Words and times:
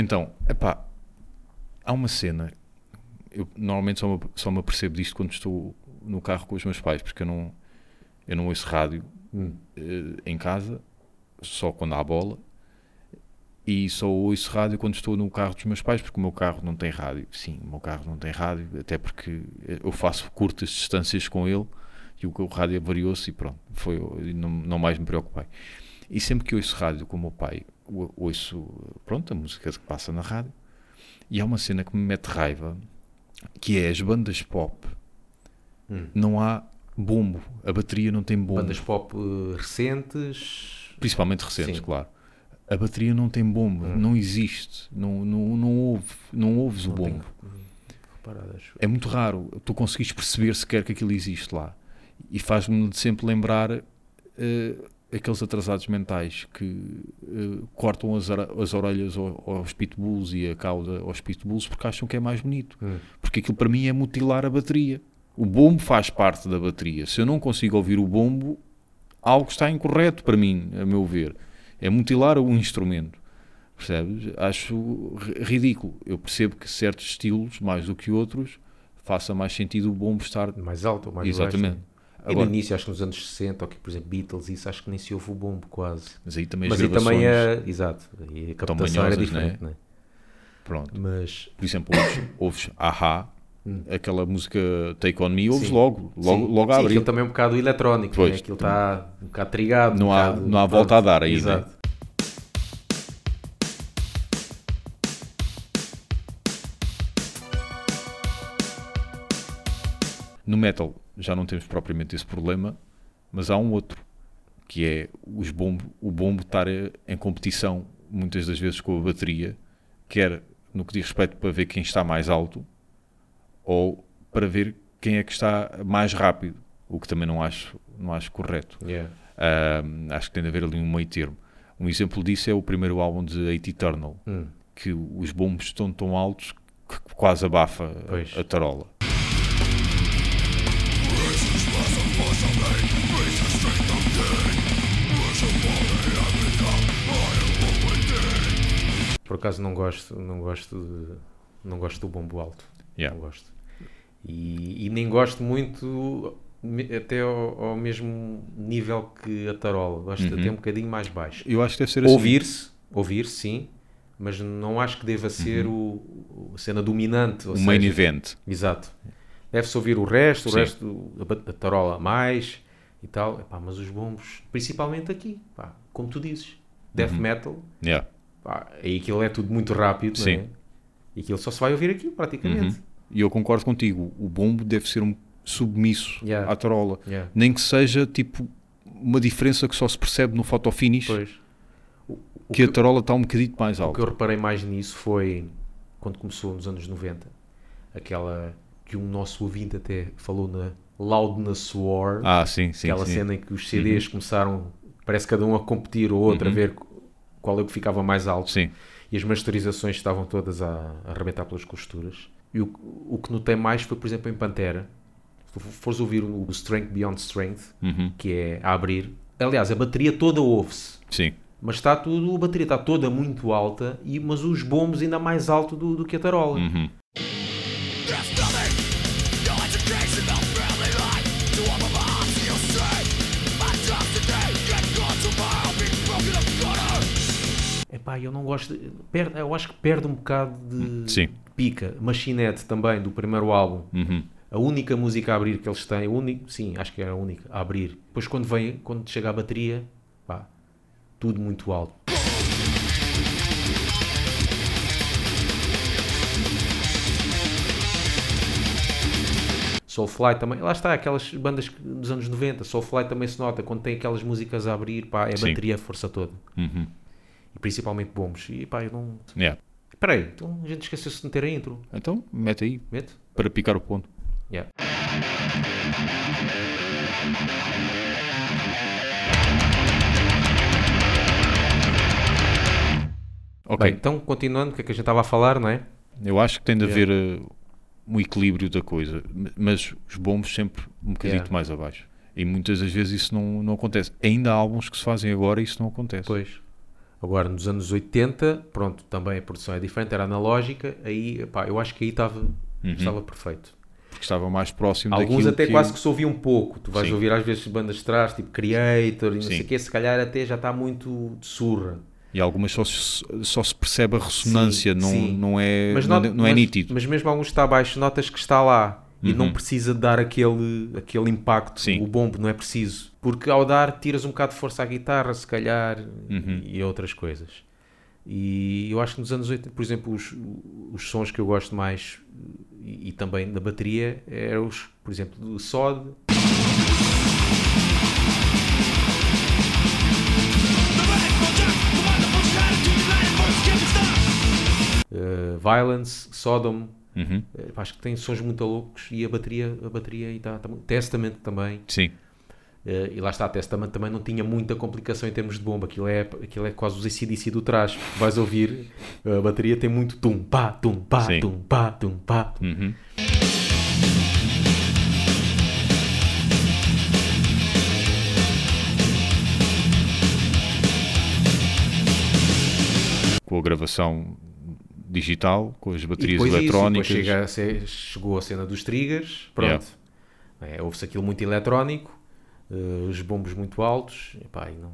Então, 0.00 0.32
epá, 0.48 0.84
há 1.84 1.92
uma 1.92 2.08
cena. 2.08 2.50
Eu 3.30 3.48
normalmente 3.56 4.00
só 4.00 4.08
me, 4.08 4.20
só 4.34 4.50
me 4.50 4.58
apercebo 4.58 4.96
disto 4.96 5.14
quando 5.14 5.32
estou 5.32 5.74
no 6.02 6.20
carro 6.20 6.46
com 6.46 6.54
os 6.54 6.64
meus 6.64 6.80
pais, 6.80 7.02
porque 7.02 7.22
eu 7.22 7.26
não, 7.26 7.54
eu 8.26 8.34
não 8.36 8.46
ouço 8.48 8.66
rádio 8.66 9.04
Hum. 9.32 9.54
eh, 9.76 10.16
em 10.26 10.36
casa, 10.36 10.80
só 11.40 11.70
quando 11.70 11.94
há 11.94 12.02
bola. 12.02 12.38
E 13.66 13.88
só 13.90 14.08
ouço 14.08 14.50
rádio 14.50 14.78
quando 14.78 14.94
estou 14.94 15.16
no 15.16 15.30
carro 15.30 15.54
dos 15.54 15.64
meus 15.64 15.82
pais, 15.82 16.00
porque 16.02 16.18
o 16.18 16.20
meu 16.20 16.32
carro 16.32 16.60
não 16.62 16.74
tem 16.74 16.90
rádio. 16.90 17.28
Sim, 17.30 17.60
o 17.62 17.68
meu 17.68 17.78
carro 17.80 18.04
não 18.06 18.16
tem 18.16 18.32
rádio, 18.32 18.68
até 18.80 18.98
porque 18.98 19.42
eu 19.84 19.92
faço 19.92 20.30
curtas 20.32 20.70
distâncias 20.70 21.28
com 21.28 21.46
ele 21.46 21.66
e 22.22 22.26
o, 22.26 22.46
rádio 22.46 22.80
variou-se 22.80 23.30
e 23.30 23.32
pronto, 23.32 23.58
foi, 23.72 23.98
não, 24.34 24.48
não 24.48 24.78
mais 24.78 24.98
me 24.98 25.04
preocupei. 25.04 25.44
E 26.10 26.18
sempre 26.18 26.46
que 26.46 26.56
ouço 26.56 26.74
rádio 26.74 27.06
com 27.06 27.16
o 27.16 27.20
meu 27.20 27.30
pai, 27.30 27.62
ouço 28.16 28.66
pronto, 29.04 29.32
a 29.32 29.36
música 29.36 29.70
que 29.70 29.78
passa 29.80 30.12
na 30.12 30.20
rádio, 30.20 30.52
e 31.30 31.40
há 31.40 31.44
uma 31.44 31.58
cena 31.58 31.84
que 31.84 31.94
me 31.96 32.02
mete 32.02 32.26
raiva, 32.26 32.76
que 33.60 33.78
é 33.78 33.88
as 33.88 34.00
bandas 34.00 34.42
pop, 34.42 34.86
Hum. 35.88 36.06
não 36.14 36.40
há 36.40 36.62
bombo, 36.96 37.40
a 37.64 37.72
bateria 37.72 38.12
não 38.12 38.22
tem 38.22 38.36
bombo. 38.38 38.60
Bandas 38.62 38.78
pop 38.78 39.14
eh, 39.16 39.56
recentes. 39.56 40.90
Principalmente 41.00 41.42
recentes, 41.42 41.76
Sim. 41.78 41.82
claro. 41.82 42.06
A 42.68 42.76
bateria 42.76 43.12
não 43.14 43.28
tem 43.28 43.44
bomba, 43.44 43.86
Hum. 43.86 43.96
não 43.98 44.16
existe, 44.16 44.88
não, 44.92 45.24
não, 45.24 45.56
não, 45.56 45.76
ouve, 45.76 46.14
não 46.32 46.58
ouves 46.58 46.84
o 46.86 46.90
Não 46.90 46.94
tenho 46.96 47.10
bombo. 47.16 47.24
É 48.78 48.86
muito 48.86 49.08
raro 49.08 49.48
tu 49.64 49.74
conseguires 49.74 50.12
perceber 50.12 50.54
sequer 50.54 50.84
que 50.84 50.92
aquilo 50.92 51.10
existe 51.10 51.52
lá. 51.54 51.74
E 52.30 52.38
faz-me 52.38 52.90
sempre 52.94 53.26
lembrar 53.26 53.82
eh, 54.38 54.76
aqueles 55.12 55.42
atrasados 55.42 55.86
mentais 55.88 56.46
que 56.54 56.64
eh, 57.26 57.58
cortam 57.74 58.14
as, 58.14 58.30
as 58.30 58.74
orelhas 58.74 59.16
ao- 59.16 59.42
aos 59.46 59.72
pitbulls 59.72 60.32
e 60.32 60.48
a 60.48 60.54
cauda 60.54 61.00
aos 61.00 61.20
pitbulls 61.20 61.66
porque 61.66 61.86
acham 61.86 62.06
que 62.06 62.16
é 62.16 62.20
mais 62.20 62.40
bonito. 62.40 62.76
Hum. 62.82 62.96
Porque 63.20 63.40
aquilo 63.40 63.56
para 63.56 63.68
mim 63.68 63.86
é 63.86 63.92
mutilar 63.92 64.44
a 64.46 64.50
bateria. 64.50 65.00
O 65.36 65.44
bombo 65.46 65.80
faz 65.82 66.10
parte 66.10 66.48
da 66.48 66.58
bateria. 66.58 67.06
Se 67.06 67.20
eu 67.20 67.26
não 67.26 67.40
consigo 67.40 67.76
ouvir 67.76 67.98
o 67.98 68.06
bombo, 68.06 68.58
algo 69.22 69.48
está 69.50 69.70
incorreto 69.70 70.22
para 70.22 70.36
mim, 70.36 70.70
a 70.80 70.84
meu 70.86 71.04
ver. 71.04 71.34
É 71.80 71.88
mutilar 71.88 72.38
o 72.38 72.50
instrumento. 72.52 73.18
Percebes? 73.76 74.32
Acho 74.36 75.14
ri- 75.16 75.42
ridículo. 75.42 75.94
Eu 76.04 76.18
percebo 76.18 76.56
que 76.56 76.68
certos 76.68 77.06
estilos, 77.06 77.58
mais 77.60 77.86
do 77.86 77.94
que 77.94 78.10
outros, 78.10 78.58
faça 79.02 79.34
mais 79.34 79.52
sentido 79.54 79.90
o 79.90 79.94
bombo 79.94 80.22
estar. 80.22 80.54
Mais 80.58 80.84
alto 80.84 81.08
ou 81.08 81.14
mais 81.14 81.26
Exatamente. 81.28 81.76
baixo. 81.76 81.89
E 82.26 82.30
Agora, 82.32 82.46
no 82.46 82.54
início, 82.54 82.74
acho 82.74 82.84
que 82.84 82.90
nos 82.90 83.02
anos 83.02 83.28
60, 83.30 83.64
ou 83.64 83.68
que, 83.68 83.76
por 83.78 83.90
exemplo, 83.90 84.08
Beatles, 84.08 84.48
isso 84.48 84.68
acho 84.68 84.82
que 84.84 84.90
nem 84.90 84.98
se 84.98 85.12
ouve 85.14 85.30
o 85.30 85.34
bombo 85.34 85.66
quase. 85.68 86.10
mas 86.24 86.36
aí 86.36 86.46
também 86.46 86.68
Mas 86.68 86.80
as 86.80 86.84
aí 86.86 86.92
também 86.92 87.26
é. 87.26 87.62
Exato. 87.66 88.08
E 88.32 88.50
a 88.52 88.54
captação 88.54 89.02
era 89.04 89.16
manhosas, 89.16 89.18
diferente, 89.28 89.62
né? 89.64 89.72
pronto. 90.64 91.00
Mas. 91.00 91.48
Por 91.56 91.64
exemplo, 91.64 91.96
ouves, 91.98 92.20
ouves 92.38 92.70
Ahá, 92.76 93.28
Hum. 93.66 93.82
aquela 93.90 94.24
música 94.24 94.58
Take 94.98 95.22
On 95.22 95.28
Me, 95.28 95.50
ouves 95.50 95.68
Sim. 95.68 95.74
logo, 95.74 96.12
logo, 96.16 96.46
sim, 96.46 96.52
logo 96.54 96.72
a 96.72 96.74
sim, 96.76 96.80
abrir. 96.80 96.92
aquilo 96.94 97.04
também 97.04 97.20
é 97.20 97.24
um 97.24 97.28
bocado 97.28 97.56
eletrónico, 97.58 98.14
Pois, 98.14 98.30
né? 98.30 98.36
aquilo 98.38 98.54
está 98.54 99.06
um 99.22 99.26
bocado 99.26 99.50
trigado. 99.50 99.98
Não 99.98 100.06
um 100.08 100.12
há- 100.12 100.28
bocado- 100.30 100.48
não 100.48 100.58
há 100.58 100.66
volta 100.66 100.96
a 100.96 101.00
dar 101.02 101.22
aí, 101.22 101.40
né? 101.42 101.64
No 110.50 110.56
metal 110.56 110.96
já 111.16 111.36
não 111.36 111.46
temos 111.46 111.64
propriamente 111.64 112.16
esse 112.16 112.26
problema, 112.26 112.76
mas 113.30 113.50
há 113.50 113.56
um 113.56 113.70
outro, 113.70 114.04
que 114.66 114.84
é 114.84 115.08
os 115.24 115.52
bombo, 115.52 115.84
o 116.00 116.10
bombo 116.10 116.42
estar 116.42 116.66
eh, 116.66 116.90
em 117.06 117.16
competição 117.16 117.86
muitas 118.10 118.46
das 118.48 118.58
vezes 118.58 118.80
com 118.80 118.98
a 118.98 119.00
bateria, 119.00 119.56
quer 120.08 120.42
no 120.74 120.84
que 120.84 120.92
diz 120.92 121.04
respeito 121.06 121.36
para 121.36 121.52
ver 121.52 121.66
quem 121.66 121.82
está 121.82 122.02
mais 122.02 122.28
alto 122.28 122.66
ou 123.64 124.04
para 124.32 124.48
ver 124.48 124.74
quem 125.00 125.18
é 125.18 125.22
que 125.22 125.30
está 125.30 125.70
mais 125.84 126.12
rápido, 126.12 126.56
o 126.88 126.98
que 126.98 127.06
também 127.06 127.28
não 127.28 127.40
acho, 127.40 127.78
não 127.96 128.12
acho 128.12 128.32
correto. 128.32 128.76
Yeah. 128.84 129.08
Ah, 129.38 129.82
acho 130.16 130.30
que 130.30 130.34
tem 130.34 130.42
de 130.42 130.48
haver 130.48 130.64
ali 130.64 130.76
um 130.80 130.90
meio 130.92 131.06
termo. 131.06 131.36
Um 131.78 131.88
exemplo 131.88 132.24
disso 132.24 132.50
é 132.50 132.54
o 132.54 132.60
primeiro 132.60 132.98
álbum 133.00 133.24
de 133.24 133.38
Eight 133.48 133.70
Eternal, 133.70 134.16
Hum. 134.26 134.46
que 134.74 134.92
os 134.92 135.30
bombos 135.30 135.66
estão 135.66 135.92
tão 135.92 136.16
altos 136.16 136.52
que 136.88 137.14
quase 137.14 137.46
abafa 137.46 137.88
Pois. 138.08 138.36
a 138.36 138.42
tarola. 138.42 138.86
Acaso 149.40 149.60
não 149.62 149.74
gosto, 149.74 150.14
não 150.18 150.40
gosto 150.40 150.76
de, 150.76 151.68
não 151.68 151.78
gosto 151.78 152.00
do 152.00 152.08
bombo 152.08 152.38
alto. 152.40 152.64
Yeah. 152.98 153.14
Não 153.14 153.24
gosto. 153.24 153.50
E, 154.24 154.86
e 154.86 154.90
nem 154.90 155.08
gosto 155.08 155.42
muito 155.42 156.36
até 156.96 157.20
ao, 157.22 157.64
ao 157.64 157.76
mesmo 157.76 158.44
nível 158.56 159.10
que 159.22 159.48
a 159.48 159.54
tarola. 159.54 160.02
Gosto 160.02 160.32
Uhum. 160.32 160.38
até 160.40 160.50
um 160.50 160.54
bocadinho 160.56 160.88
mais 160.88 161.08
baixo. 161.08 161.42
Eu 161.46 161.62
acho 161.62 161.74
que 161.76 161.80
deve 161.82 161.92
ser 161.92 162.04
assim. 162.04 162.12
Ouvir-se, 162.12 162.70
ouvir 162.92 163.26
sim, 163.26 163.68
mas 164.18 164.38
não 164.40 164.78
acho 164.80 164.98
que 165.00 165.06
deva 165.06 165.30
ser 165.30 165.66
o, 165.66 165.70
o- 165.72 166.52
a 166.54 166.58
cena 166.58 166.82
dominante. 166.82 167.48
ou 167.48 167.54
o 167.54 167.58
Uhum. 167.58 167.64
main 167.64 167.82
event. 167.84 168.34
Exato. 168.46 168.92
Deve-se 169.50 169.76
ouvir 169.76 169.98
o 169.98 170.04
resto, 170.04 170.48
o 170.48 170.52
Sim. 170.52 170.58
resto, 170.58 171.12
a, 171.18 171.50
a 171.50 171.52
tarola 171.54 171.98
mais 171.98 172.60
e 173.02 173.06
tal. 173.06 173.40
Epá, 173.40 173.58
mas 173.58 173.78
os 173.78 173.88
bombos, 173.88 174.42
principalmente 174.52 175.10
aqui, 175.10 175.40
pá, 175.56 175.74
como 175.92 176.08
tu 176.08 176.20
dizes, 176.20 176.56
death 176.94 177.12
Uhum. 177.12 177.18
metal, 177.18 177.58
Yeah. 177.82 178.06
Pá, 178.42 178.66
aí 178.82 178.96
aquilo 178.98 179.22
é 179.22 179.28
tudo 179.28 179.52
muito 179.52 179.72
rápido, 179.72 180.18
não 180.18 180.26
é? 180.28 180.36
Sim. 180.38 180.48
E 181.16 181.20
aquilo 181.20 181.38
só 181.38 181.50
se 181.50 181.58
vai 181.60 181.72
ouvir 181.72 181.90
aqui, 181.90 182.08
praticamente. 182.10 182.76
Uhum. 182.76 182.82
E 183.12 183.20
eu 183.20 183.28
concordo 183.30 183.64
contigo. 183.64 184.12
O 184.18 184.28
bombo 184.28 184.64
deve 184.64 184.88
ser 184.88 185.02
um 185.02 185.14
submisso 185.44 186.24
Yeah. 186.24 186.50
à 186.50 186.54
tarola. 186.54 186.98
Yeah. 187.06 187.28
Nem 187.34 187.52
que 187.52 187.60
seja 187.60 188.06
tipo 188.06 188.46
uma 188.84 189.20
diferença 189.20 189.66
que 189.66 189.74
só 189.74 189.88
se 189.88 189.98
percebe 189.98 190.36
no 190.36 190.44
photo 190.44 190.70
finish, 190.70 191.06
Pois. 191.06 191.30
O, 192.08 192.12
o 192.48 192.52
que 192.52 192.62
a 192.62 192.66
que, 192.66 192.72
tarola 192.72 193.00
está 193.00 193.14
um 193.14 193.22
bocadinho 193.22 193.54
mais 193.58 193.78
o 193.78 193.82
que 193.82 193.86
alta. 193.86 194.00
eu 194.00 194.04
reparei 194.06 194.36
mais 194.36 194.62
nisso 194.62 194.94
foi 194.94 195.46
quando 195.98 196.18
começou 196.18 196.54
nos 196.54 196.68
anos 196.68 196.86
90, 196.86 197.26
aquela 197.94 198.54
que 198.84 198.96
um 198.96 199.06
nosso 199.08 199.44
ouvinte 199.44 199.76
até 199.76 200.08
falou 200.16 200.46
na 200.48 200.70
Loudness 200.98 201.74
War. 201.74 202.20
Ah, 202.24 202.44
sim, 202.46 202.72
sim. 202.72 202.90
aquela 202.90 203.06
sim. 203.06 203.12
Uhum. 203.12 203.18
cena 203.18 203.34
em 203.34 203.38
que 203.38 203.52
os 203.54 203.68
CDs 203.68 204.06
começaram, 204.08 204.66
parece 205.04 205.26
cada 205.26 205.44
um 205.46 205.54
a 205.54 205.60
competir 205.60 206.12
ou 206.12 206.20
outro, 206.20 206.48
a 206.48 206.52
ver 206.52 206.74
qual 207.42 207.58
é 207.58 207.62
o 207.62 207.66
que 207.66 207.72
ficava 207.72 208.02
mais 208.02 208.26
alto. 208.26 208.50
Sim. 208.50 208.70
E 209.10 209.16
as 209.16 209.24
masterizações 209.24 209.96
estavam 209.96 210.24
todas 210.24 210.62
a, 210.62 210.94
a 211.04 211.10
arrebentar 211.10 211.44
pelas 211.44 211.64
costuras. 211.64 212.28
E 212.54 212.60
o, 212.60 212.70
o 213.08 213.18
que 213.22 213.32
notei 213.32 213.56
mais 213.56 213.82
foi, 213.82 213.96
por 213.96 214.06
exemplo, 214.06 214.30
em 214.30 214.34
Pantera. 214.34 214.88
Se 215.52 215.58
fores 215.80 215.98
ouvir 216.00 216.22
o 216.22 216.46
Strength 216.50 216.90
Beyond 216.92 217.20
Strength, 217.20 217.74
Uhum. 217.82 218.12
que 218.16 218.32
é 218.32 218.60
a 218.62 218.72
abrir. 218.72 219.12
Aliás, 219.38 219.70
a 219.70 219.74
bateria 219.74 220.12
toda 220.12 220.40
ouve-se. 220.40 220.98
Sim. 221.10 221.32
Mas 221.60 221.76
está 221.76 221.94
tudo, 221.96 222.34
a 222.34 222.38
bateria 222.38 222.64
está 222.64 222.78
toda 222.78 223.10
muito 223.10 223.52
alta, 223.52 223.98
e, 224.04 224.18
mas 224.20 224.44
os 224.44 224.62
bombos 224.62 225.02
ainda 225.02 225.18
mais 225.18 225.50
alto 225.50 225.74
do, 225.76 225.96
do 225.96 226.04
que 226.04 226.16
a 226.16 226.20
tarola. 226.20 226.58
Uhum. 226.58 226.88
Epá, 238.00 238.18
eu 238.18 238.32
não 238.32 238.44
gosto. 238.44 238.72
de- 238.76 238.90
perde- 239.12 239.38
eu 239.38 239.54
acho 239.54 239.68
que 239.68 239.74
perde 239.74 240.06
um 240.06 240.14
bocado 240.14 240.56
de 241.04 241.10
Sim. 241.12 241.28
pica. 241.54 241.94
Machinette 242.00 242.64
também, 242.64 243.00
do 243.00 243.10
primeiro 243.10 243.52
álbum. 243.52 243.84
Uhum. 243.92 244.22
A 244.50 244.58
única 244.58 244.96
música 244.96 245.32
a 245.32 245.36
abrir 245.36 245.58
que 245.58 245.68
eles 245.68 245.84
têm, 245.84 246.08
único, 246.08 246.50
sim, 246.50 246.74
acho 246.76 246.92
que 246.94 247.02
era 247.02 247.12
a 247.12 247.14
única 247.14 247.44
a 247.50 247.60
abrir. 247.60 247.90
Depois 248.08 248.26
quando 248.26 248.44
vem, 248.46 248.78
quando 248.78 249.08
chega 249.08 249.28
a 249.28 249.32
bateria, 249.32 249.84
pá, 250.26 250.48
tudo 251.20 251.40
muito 251.40 251.70
alto. 251.70 251.92
Soulfly 259.86 260.36
também, 260.38 260.60
lá 260.60 260.70
está, 260.70 260.92
aquelas 260.94 261.34
bandas 261.34 261.68
dos 261.80 262.10
anos 262.12 262.28
90, 262.28 262.62
Soulfly 262.62 263.04
também 263.08 263.26
se 263.26 263.38
nota, 263.40 263.60
quando 263.62 263.80
tem 263.82 263.96
aquelas 263.96 264.22
músicas 264.22 264.66
a 264.68 264.72
abrir, 264.74 265.06
pá, 265.06 265.28
é 265.28 265.34
a 265.36 265.40
bateria 265.48 265.74
a 265.74 265.78
força 265.78 266.08
toda. 266.08 266.30
Uhum. 266.56 266.86
E 267.54 267.58
principalmente 267.58 268.10
bombos. 268.14 268.46
E 268.48 268.66
pá, 268.66 268.82
eu 268.84 268.92
não... 268.92 269.18
Yeah. 269.36 269.60
Espera 269.92 270.14
aí, 270.14 270.30
então 270.34 270.60
a 270.64 270.68
gente 270.68 270.82
esqueceu-se 270.82 271.18
de 271.18 271.24
meter 271.26 271.44
a 271.44 271.48
intro. 271.48 271.82
Então, 271.92 272.24
mete 272.32 272.64
aí 272.64 272.80
Mete? 272.90 273.14
para 273.34 273.50
picar 273.50 273.76
o 273.76 273.80
ponto. 273.80 274.08
Yeah. 274.50 274.70
Ok. 283.66 283.86
Bem, 283.86 283.94
então 283.94 284.18
continuando, 284.18 284.72
o 284.72 284.74
que 284.74 284.80
é 284.80 284.84
que 284.84 284.90
a 284.92 284.94
gente 284.94 285.02
estava 285.02 285.20
a 285.20 285.24
falar, 285.24 285.60
não 285.60 285.68
é? 285.68 285.82
Eu 286.24 286.40
acho 286.40 286.58
que 286.58 286.64
tem 286.64 286.76
de 286.76 286.84
Yeah. 286.84 287.12
haver 287.12 287.40
uh, 287.40 287.56
um 288.06 288.20
equilíbrio 288.20 288.68
da 288.68 288.82
coisa, 288.82 289.22
mas 289.56 289.94
os 290.08 290.16
bombos 290.16 290.52
sempre 290.52 290.82
um 291.02 291.12
bocadinho 291.12 291.40
Yeah. 291.40 291.52
mais 291.52 291.70
abaixo. 291.70 292.08
E 292.34 292.44
muitas 292.44 292.80
das 292.80 292.92
vezes 292.92 293.22
isso 293.22 293.34
não, 293.34 293.62
não 293.62 293.74
acontece. 293.74 294.12
Ainda 294.22 294.50
há 294.50 294.54
álbuns 294.54 294.88
que 294.88 294.96
se 294.96 295.04
fazem 295.04 295.30
agora 295.32 295.60
e 295.60 295.64
isso 295.64 295.80
não 295.80 295.88
acontece. 295.88 296.26
Pois. 296.26 296.60
Agora, 297.22 297.48
nos 297.48 297.68
anos 297.68 297.92
80, 297.92 298.66
pronto, 298.72 299.04
também 299.04 299.38
a 299.38 299.42
produção 299.42 299.74
é 299.74 299.78
diferente, 299.80 300.14
era 300.14 300.24
analógica, 300.24 300.96
aí, 301.04 301.44
pá, 301.46 301.66
eu 301.66 301.78
acho 301.78 301.94
que 301.94 302.04
aí 302.04 302.10
estava, 302.10 302.42
estava 302.82 303.20
perfeito. 303.20 303.74
Porque 304.08 304.24
estava 304.24 304.48
mais 304.50 304.70
próximo 304.70 305.14
Alguns 305.14 305.46
até 305.46 305.66
que 305.66 305.72
quase 305.72 305.92
que 305.92 305.98
se 305.98 306.08
ouviam 306.08 306.30
um 306.30 306.38
pouco. 306.38 306.78
Tu 306.80 306.90
vais 306.90 307.06
Sim. 307.06 307.12
ouvir 307.14 307.30
às 307.32 307.44
vezes 307.44 307.66
bandas 307.66 307.96
de 307.96 308.04
trás, 308.04 308.32
tipo 308.32 308.48
Creator 308.50 309.32
e 309.32 309.34
não 309.36 309.42
sei 309.42 309.60
o 309.60 309.64
quê, 309.64 309.78
se 309.78 309.90
calhar 309.90 310.18
até 310.18 310.44
já 310.46 310.54
está 310.56 310.72
muito 310.72 311.36
de 311.40 311.46
surra. 311.46 311.98
E 312.32 312.40
algumas 312.40 312.72
só 312.72 312.84
se, 312.84 313.22
só 313.42 313.62
se 313.62 313.74
percebe 313.74 314.16
a 314.16 314.18
ressonância, 314.20 314.92
Sim, 314.94 315.00
não, 315.00 315.08
sim. 315.10 315.36
não 315.36 315.60
é, 315.60 315.92
Mas, 315.94 316.06
não, 316.06 316.20
not- 316.20 316.34
não 316.34 316.46
é 316.46 316.50
mas- 316.50 316.56
nítido. 316.56 316.94
Mas 316.94 317.04
mesmo 317.06 317.28
alguns 317.28 317.48
está 317.48 317.64
abaixo, 317.64 317.98
notas 318.00 318.30
que 318.30 318.38
está 318.38 318.62
lá 318.62 319.04
e 319.22 319.30
Uhum. 319.32 319.36
não 319.36 319.52
precisa 319.52 319.92
dar 319.94 320.18
aquele, 320.18 320.90
aquele 320.96 321.28
impacto. 321.30 321.80
Sim. 321.80 322.00
O 322.02 322.06
bombo 322.06 322.38
não 322.38 322.48
é 322.48 322.52
preciso. 322.52 323.12
Porque 323.20 323.50
ao 323.50 323.64
dar, 323.64 323.98
tiras 324.00 324.24
um 324.24 324.28
bocado 324.28 324.52
de 324.54 324.58
força 324.58 324.82
à 324.82 324.86
guitarra, 324.86 325.32
se 325.34 325.46
calhar, 325.46 325.98
Uhum. 326.28 326.62
e 326.64 326.82
outras 326.82 327.12
coisas. 327.12 327.48
E 328.26 328.88
eu 328.90 329.00
acho 329.00 329.14
que 329.14 329.20
nos 329.20 329.32
anos 329.32 329.48
80, 329.50 329.70
por 329.70 329.82
exemplo, 329.82 330.12
os, 330.12 330.34
os 330.92 331.08
sons 331.10 331.30
que 331.30 331.40
eu 331.40 331.46
gosto 331.46 331.74
mais 331.74 332.18
e, 332.84 333.08
e 333.08 333.12
também 333.12 333.50
da 333.50 333.60
bateria 333.60 334.22
eram 334.26 334.66
os, 334.66 334.88
por 335.02 335.10
exemplo, 335.10 335.38
do 335.40 335.58
Sod, 335.58 336.02
eh, 345.12 345.56
Violence, 345.58 346.28
Sodom, 346.32 346.88
Uhum. 347.20 347.42
Eh, 347.56 347.72
acho 347.76 347.94
que 347.94 348.00
tem 348.00 348.16
sons 348.16 348.40
muito 348.40 348.64
loucos 348.64 349.08
e 349.10 349.24
a 349.24 349.28
bateria, 349.28 349.76
a 349.84 349.88
bateria 349.88 350.28
aí 350.28 350.36
está, 350.36 350.56
está 350.56 350.68
Testament 350.86 351.34
também. 351.42 351.80
Sim, 351.86 352.10
Eh, 352.84 353.12
e 353.16 353.20
lá 353.20 353.28
está, 353.28 353.46
Testament 353.48 353.90
também 353.90 354.10
não 354.10 354.20
tinha 354.20 354.42
muita 354.42 354.74
complicação 354.74 355.28
em 355.28 355.32
termos 355.32 355.58
de 355.58 355.64
bomba. 355.64 355.86
Aquilo 355.86 356.08
é, 356.08 356.22
aquilo 356.22 356.66
é 356.66 356.70
quase 356.70 356.98
os 356.98 357.04
ACDC 357.04 357.50
do 357.50 357.60
trás. 357.60 357.96
Vais 358.16 358.38
ouvir, 358.38 358.90
a 359.24 359.40
bateria 359.40 359.76
tem 359.76 359.90
muito 359.90 360.16
tum, 360.16 360.42
pá, 360.42 360.72
tum, 360.72 360.94
pá, 360.94 361.20
Sim. 361.20 361.40
tum, 361.40 361.58
pá, 361.68 361.90
tum, 361.90 362.16
pá. 362.18 362.54
Uhum. 362.60 362.94
Com 373.44 373.58
a 373.58 373.62
gravação 373.62 374.36
digital, 375.10 375.74
com 375.80 375.92
as 375.92 376.04
baterias 376.04 376.42
isso, 376.42 376.56
eletrónicas. 376.56 377.08
depois 377.08 377.26
chega 377.26 377.44
a 377.44 377.46
ser- 377.48 377.86
chegou 377.86 378.38
a 378.38 378.42
cena 378.42 378.64
dos 378.64 378.84
triggers, 378.84 379.50
pronto. 379.54 379.86
É, 380.60 380.80
Houve-se 380.82 381.04
aquilo 381.06 381.22
muito 381.24 381.42
eletrónico, 381.42 382.16
eh, 382.70 382.74
os 383.08 383.20
bombos 383.22 383.52
muito 383.54 383.82
altos. 383.82 384.36
Epá, 384.42 384.68
não... 384.70 384.92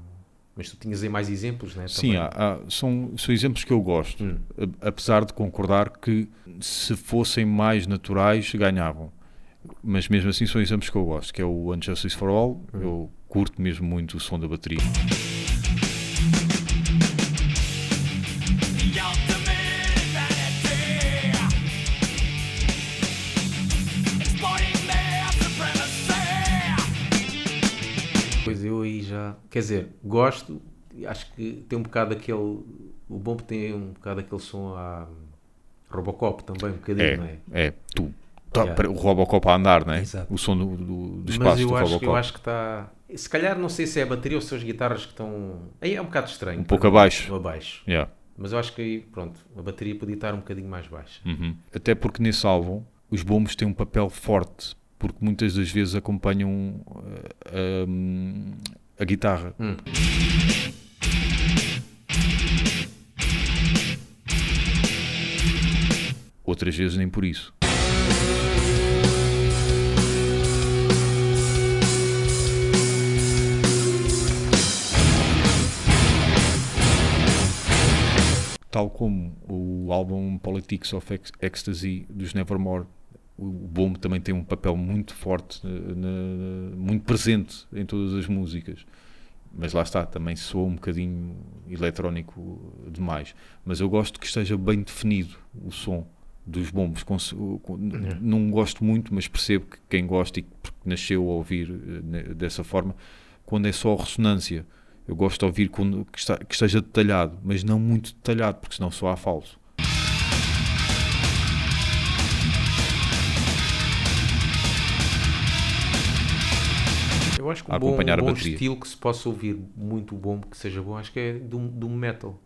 Mas 0.56 0.70
tu 0.70 0.76
tinhas 0.78 1.02
aí 1.02 1.08
mais 1.10 1.28
exemplos, 1.28 1.74
né? 1.76 1.86
Sim, 1.86 2.16
há- 2.16 2.30
há- 2.34 2.58
são, 2.70 3.12
são 3.18 3.34
exemplos 3.34 3.62
que 3.62 3.72
eu 3.72 3.80
gosto, 3.82 4.24
Hum. 4.24 4.38
apesar 4.80 5.24
de 5.26 5.34
concordar 5.34 5.90
que 5.90 6.26
se 6.60 6.96
fossem 6.96 7.44
mais 7.44 7.86
naturais 7.86 8.50
ganhavam. 8.54 9.12
Mas 9.82 10.08
mesmo 10.08 10.30
assim 10.30 10.46
são 10.46 10.60
exemplos 10.60 10.88
que 10.88 10.96
eu 10.96 11.04
gosto, 11.04 11.34
que 11.34 11.42
é 11.42 11.44
o 11.44 11.74
Unjustice 11.74 12.16
for 12.16 12.30
All, 12.30 12.62
Hum. 12.72 12.80
eu 12.80 13.10
curto 13.28 13.60
mesmo 13.60 13.86
muito 13.86 14.16
o 14.16 14.20
som 14.20 14.38
da 14.38 14.48
bateria. 14.48 14.78
Quer 29.50 29.58
dizer, 29.60 29.88
gosto, 30.04 30.60
acho 31.06 31.32
que 31.32 31.64
tem 31.68 31.78
um 31.78 31.82
bocado 31.82 32.14
aquele. 32.14 32.38
O 33.08 33.18
bom 33.18 33.36
tem 33.36 33.74
um 33.74 33.92
bocado 33.92 34.20
aquele 34.20 34.40
som 34.40 34.74
a 34.74 35.06
Robocop 35.90 36.44
também, 36.44 36.70
um 36.70 36.78
bocadinho, 36.78 37.16
não 37.18 37.24
é? 37.24 37.38
É, 37.52 37.66
é, 37.66 37.74
tu, 37.94 38.12
tá, 38.52 38.64
Yeah. 38.64 38.88
o 38.88 38.94
Robocop 38.94 39.48
a 39.48 39.54
andar, 39.54 39.86
né? 39.86 40.00
Exato. 40.00 40.32
O 40.32 40.38
som 40.38 40.56
do, 40.56 40.64
do, 40.76 40.84
do 40.84 41.22
Mas 41.24 41.30
espaço 41.34 41.62
eu 41.62 41.68
do 41.68 41.76
acho, 41.76 41.84
Robocop. 41.84 42.06
eu 42.06 42.16
acho 42.16 42.32
que 42.32 42.38
está. 42.38 42.90
Se 43.14 43.28
calhar 43.30 43.58
não 43.58 43.68
sei 43.68 43.86
se 43.86 44.00
é 44.00 44.02
a 44.02 44.06
bateria 44.06 44.36
ou 44.38 44.42
se 44.42 44.48
são 44.48 44.58
as 44.58 44.64
guitarras 44.64 45.04
que 45.04 45.12
estão. 45.12 45.60
Aí 45.80 45.94
é 45.94 46.00
um 46.00 46.06
bocado 46.06 46.28
estranho. 46.28 46.60
Um 46.60 46.64
pouco 46.64 46.86
abaixo. 46.86 47.32
Abaixo. 47.34 47.82
Yeah. 47.86 48.10
Mas 48.36 48.52
eu 48.52 48.58
acho 48.58 48.74
que 48.74 48.82
aí, 48.82 49.00
pronto, 49.00 49.40
a 49.56 49.62
bateria 49.62 49.94
podia 49.94 50.14
estar 50.14 50.34
um 50.34 50.38
bocadinho 50.38 50.68
mais 50.68 50.86
baixa. 50.86 51.20
Uhum. 51.24 51.56
Até 51.74 51.94
porque 51.94 52.22
nesse 52.22 52.46
álbum 52.46 52.82
os 53.10 53.22
bombos 53.22 53.54
têm 53.56 53.66
um 53.66 53.72
papel 53.72 54.10
forte, 54.10 54.76
porque 54.98 55.18
muitas 55.20 55.54
das 55.54 55.70
vezes 55.70 55.94
acompanham 55.94 56.80
uh, 56.86 57.88
um, 57.88 58.52
a 58.98 59.04
guitarra. 59.04 59.54
Hum. 59.58 59.76
Outras 66.44 66.76
vezes 66.76 66.96
nem 66.96 67.08
por 67.08 67.24
isso. 67.24 67.52
Tal 78.70 78.90
como 78.90 79.32
o 79.48 79.90
álbum 79.92 80.36
Politics 80.38 80.92
of 80.92 81.14
Ec- 81.14 81.30
Ecstasy 81.40 82.06
dos 82.10 82.34
Nevermore, 82.34 82.84
o 83.38 83.44
bombo 83.44 83.98
também 83.98 84.20
tem 84.20 84.34
um 84.34 84.42
papel 84.44 84.76
muito 84.76 85.14
forte, 85.14 85.60
eh, 85.66 86.76
muito 86.76 87.04
presente 87.04 87.66
em 87.72 87.84
todas 87.84 88.14
as 88.14 88.26
músicas. 88.26 88.84
Mas 89.58 89.72
lá 89.72 89.82
está, 89.82 90.04
também 90.04 90.36
soa 90.36 90.64
um 90.66 90.74
bocadinho 90.74 91.34
eletrónico 91.68 92.60
demais. 92.90 93.34
Mas 93.64 93.80
eu 93.80 93.88
gosto 93.88 94.20
que 94.20 94.26
esteja 94.26 94.56
bem 94.56 94.82
definido 94.82 95.34
o 95.64 95.70
som 95.70 96.06
dos 96.46 96.70
bombos. 96.70 97.02
Com- 97.02 97.16
Não 98.20 98.50
gosto 98.50 98.84
muito, 98.84 99.14
mas 99.14 99.26
percebo 99.28 99.66
que 99.66 99.78
quem 99.88 100.06
gosta 100.06 100.40
e 100.40 100.42
que 100.42 100.50
nasceu 100.84 101.22
a 101.22 101.32
ouvir 101.34 101.70
eh, 102.12 102.34
dessa 102.34 102.62
forma, 102.62 102.94
quando 103.44 103.66
é 103.66 103.72
só 103.72 103.94
ressonância. 103.96 104.66
Eu 105.08 105.14
gosto 105.14 105.38
de 105.40 105.44
ouvir 105.46 105.68
quando, 105.68 106.04
que, 106.06 106.18
esteja 106.52 106.80
detalhado, 106.80 107.38
mas 107.44 107.62
não 107.62 107.78
muito 107.78 108.12
detalhado, 108.12 108.58
porque 108.58 108.74
senão 108.76 108.90
só 108.90 109.08
há 109.08 109.16
falso. 109.16 109.58
Eu 117.46 117.50
acho 117.52 117.64
que 117.64 117.72
um 117.72 117.78
bom, 117.78 117.92
um 118.00 118.16
bom 118.16 118.32
estilo 118.32 118.76
que 118.76 118.88
se 118.88 118.96
possa 118.96 119.28
ouvir 119.28 119.56
muito 119.76 120.16
bom, 120.16 120.40
que 120.40 120.56
seja 120.56 120.82
bom, 120.82 120.96
acho 120.96 121.12
que 121.12 121.20
é 121.20 121.32
do, 121.34 121.58
do 121.68 121.88
metal. 121.88 122.40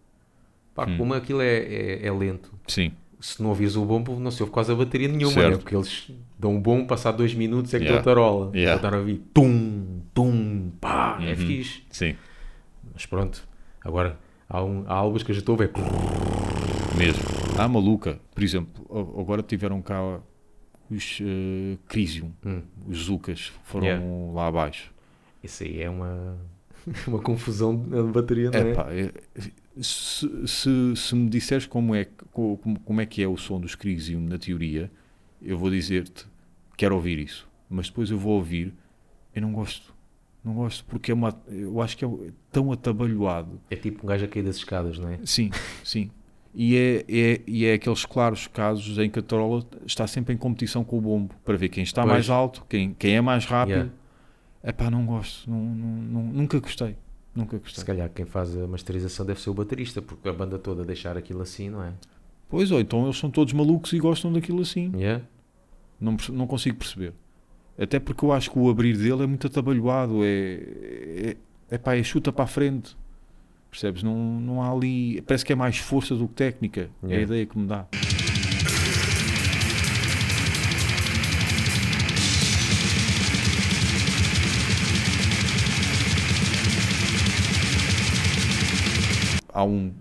Pá, 0.75 0.87
Hum. 0.87 0.99
como 0.99 1.15
aquilo 1.15 1.41
é, 1.41 1.57
é, 1.59 2.07
é 2.07 2.13
lento. 2.13 2.53
Sim, 2.67 2.93
Se 3.19 3.43
não 3.43 3.49
ouvires 3.51 3.77
o 3.77 3.85
bombo, 3.85 4.19
não 4.21 4.31
se 4.31 4.43
ouve 4.43 4.53
quase 4.53 4.71
a 4.73 4.75
bateria 4.75 5.09
nenhuma, 5.09 5.33
Certo. 5.33 5.51
né? 5.53 5.57
porque 5.59 5.75
eles 5.75 6.11
dão 6.39 6.55
um 6.57 6.61
bom, 6.61 6.87
passar 6.87 7.13
dois 7.13 7.35
minutos 7.35 7.73
é 7.75 7.79
que 7.79 7.85
Yeah. 7.85 8.03
tarola. 8.05 8.51
Yeah. 8.55 8.81
Voltar 8.81 8.95
a 8.97 8.99
ouvir 9.01 9.23
tum, 9.35 10.01
tum, 10.15 10.71
pá, 10.81 11.19
é 11.23 11.31
Uhum. 11.31 11.37
fixe. 11.37 11.83
sim, 11.91 12.15
Mas 12.93 13.07
pronto, 13.07 13.47
agora 13.83 14.19
há, 14.49 14.63
um, 14.63 14.85
há 14.87 14.95
álbuns 14.95 15.23
que 15.23 15.31
eu 15.31 15.35
já 15.35 15.41
estou 15.41 15.55
a 15.55 15.59
ver. 15.59 15.71
mesmo. 16.97 17.23
Há 17.59 17.67
maluca, 17.69 18.19
por 18.35 18.43
exemplo, 18.43 18.87
agora 19.19 19.43
tiveram 19.43 19.81
cá 19.83 20.21
os 20.91 21.19
eh, 21.23 21.77
Crisium, 21.89 22.33
Hum. 22.45 22.63
os 22.89 22.99
Zucas, 23.05 23.53
foram 23.65 23.87
Yeah. 23.87 24.05
lá 24.35 24.47
abaixo. 24.47 24.91
Isso 25.43 25.63
aí 25.63 25.81
é 25.81 25.89
uma, 25.91 26.37
uma 27.07 27.19
confusão 27.21 27.73
na 27.73 28.03
bateria, 28.03 28.51
não 28.51 28.59
é? 28.59 28.73
Epá, 28.73 28.93
é- 28.93 29.13
se, 29.81 30.47
se, 30.47 30.97
se 30.97 31.15
me 31.15 31.31
disseres 31.31 31.67
como 31.67 31.95
é, 31.95 32.07
como, 32.33 32.59
como 32.81 33.01
é 33.01 33.07
que 33.07 33.23
é 33.23 33.29
o 33.29 33.37
som 33.37 33.61
dos 33.61 33.75
Crisium 33.75 34.21
na 34.21 34.37
teoria, 34.37 34.91
eu 35.41 35.57
vou 35.57 35.71
dizer-te, 35.71 36.27
quero 36.77 36.95
ouvir 36.95 37.19
isso. 37.19 37.49
Mas 37.69 37.89
depois 37.89 38.11
eu 38.11 38.19
vou 38.19 38.35
ouvir, 38.35 38.75
eu 39.35 39.41
não 39.41 39.53
gosto. 39.53 39.95
Não 40.45 40.55
gosto, 40.55 40.85
porque 40.87 41.11
é 41.11 41.15
uma, 41.15 41.39
eu 41.49 41.81
acho 41.81 41.97
que 41.97 42.05
é 42.05 42.09
tão 42.51 42.73
atabalhoado. 42.73 43.61
É 43.71 43.77
tipo 43.77 44.05
um 44.05 44.09
gajo 44.09 44.25
a 44.25 44.29
cair 44.29 44.43
das 44.43 44.57
escadas, 44.57 44.99
não 44.99 45.09
é? 45.11 45.19
Sim, 45.25 45.51
sim. 45.85 46.11
E 46.55 46.77
é, 46.77 47.05
é, 47.09 47.41
e 47.47 47.65
é 47.65 47.75
aqueles 47.75 48.05
claros 48.05 48.49
casos 48.49 48.99
em 48.99 49.09
que 49.09 49.19
a 49.19 49.23
tarola 49.23 49.65
está 49.87 50.07
sempre 50.07 50.35
em 50.35 50.37
competição 50.37 50.83
com 50.83 50.99
o 50.99 51.01
bombo, 51.01 51.35
para 51.45 51.57
ver 51.57 51.69
quem 51.69 51.85
está 51.85 52.03
Pois. 52.03 52.13
mais 52.13 52.31
alto, 52.31 52.65
quem, 52.69 52.93
quem 52.95 53.15
é 53.17 53.21
mais 53.21 53.45
rápido. 53.45 53.75
Yeah. 53.77 53.93
Epá, 54.63 54.91
não 54.91 55.07
gosto, 55.07 55.49
não, 55.51 55.59
não- 55.59 56.23
nunca 56.25 56.59
gostei. 56.61 56.97
Nunca 57.35 57.57
Se 57.59 57.63
gostei. 57.63 57.85
calhar 57.85 58.11
quem 58.11 58.27
faz 58.27 58.57
a 58.57 58.67
masterização 58.67 59.25
deve 59.25 59.41
ser 59.41 59.51
o 59.51 59.55
baterista, 59.55 60.03
porque 60.03 60.29
a 60.29 60.33
banda 60.33 60.59
toda 60.59 60.85
deixar 60.85 61.17
aquilo 61.17 61.41
assim, 61.43 61.71
não 61.71 61.83
é? 61.83 61.93
Pois, 62.49 62.71
ou 62.71 62.81
então 62.81 63.05
eles 63.05 63.17
são 63.17 63.31
todos 63.31 63.53
malucos 63.53 63.93
e 63.93 63.99
gostam 63.99 64.33
daquilo 64.33 64.61
assim. 64.61 64.91
Yeah? 64.97 65.25
Não, 66.01 66.17
não 66.33 66.47
consigo 66.47 66.77
perceber. 66.77 67.13
Até 67.79 67.99
porque 68.01 68.25
eu 68.25 68.33
acho 68.33 68.51
que 68.51 68.59
o 68.59 68.69
abrir 68.69 68.97
dele 68.99 69.23
é 69.23 69.27
muito 69.27 69.47
atabalhoado. 69.47 70.25
É, 70.25 70.27
é, 71.31 71.37
é, 71.71 71.79
pá, 71.79 71.95
é 71.97 72.03
chuta 72.03 72.33
para 72.33 72.45
a 72.45 72.49
frente. 72.49 72.97
Percebes? 73.71 74.03
Não, 74.03 74.41
não 74.41 74.61
há 74.63 74.71
ali. 74.73 75.23
Parece 75.23 75.45
que 75.45 75.53
é 75.53 75.57
mais 75.57 75.79
força 75.79 76.15
do 76.17 76.27
que 76.27 76.35
técnica. 76.35 76.91
É 77.03 77.07
a 77.07 77.09
Yeah. 77.09 77.23
ideia 77.23 77.47
que 77.47 77.57
me 77.57 77.67
dá. 77.67 77.87
Há 89.53 89.65
um 89.65 89.93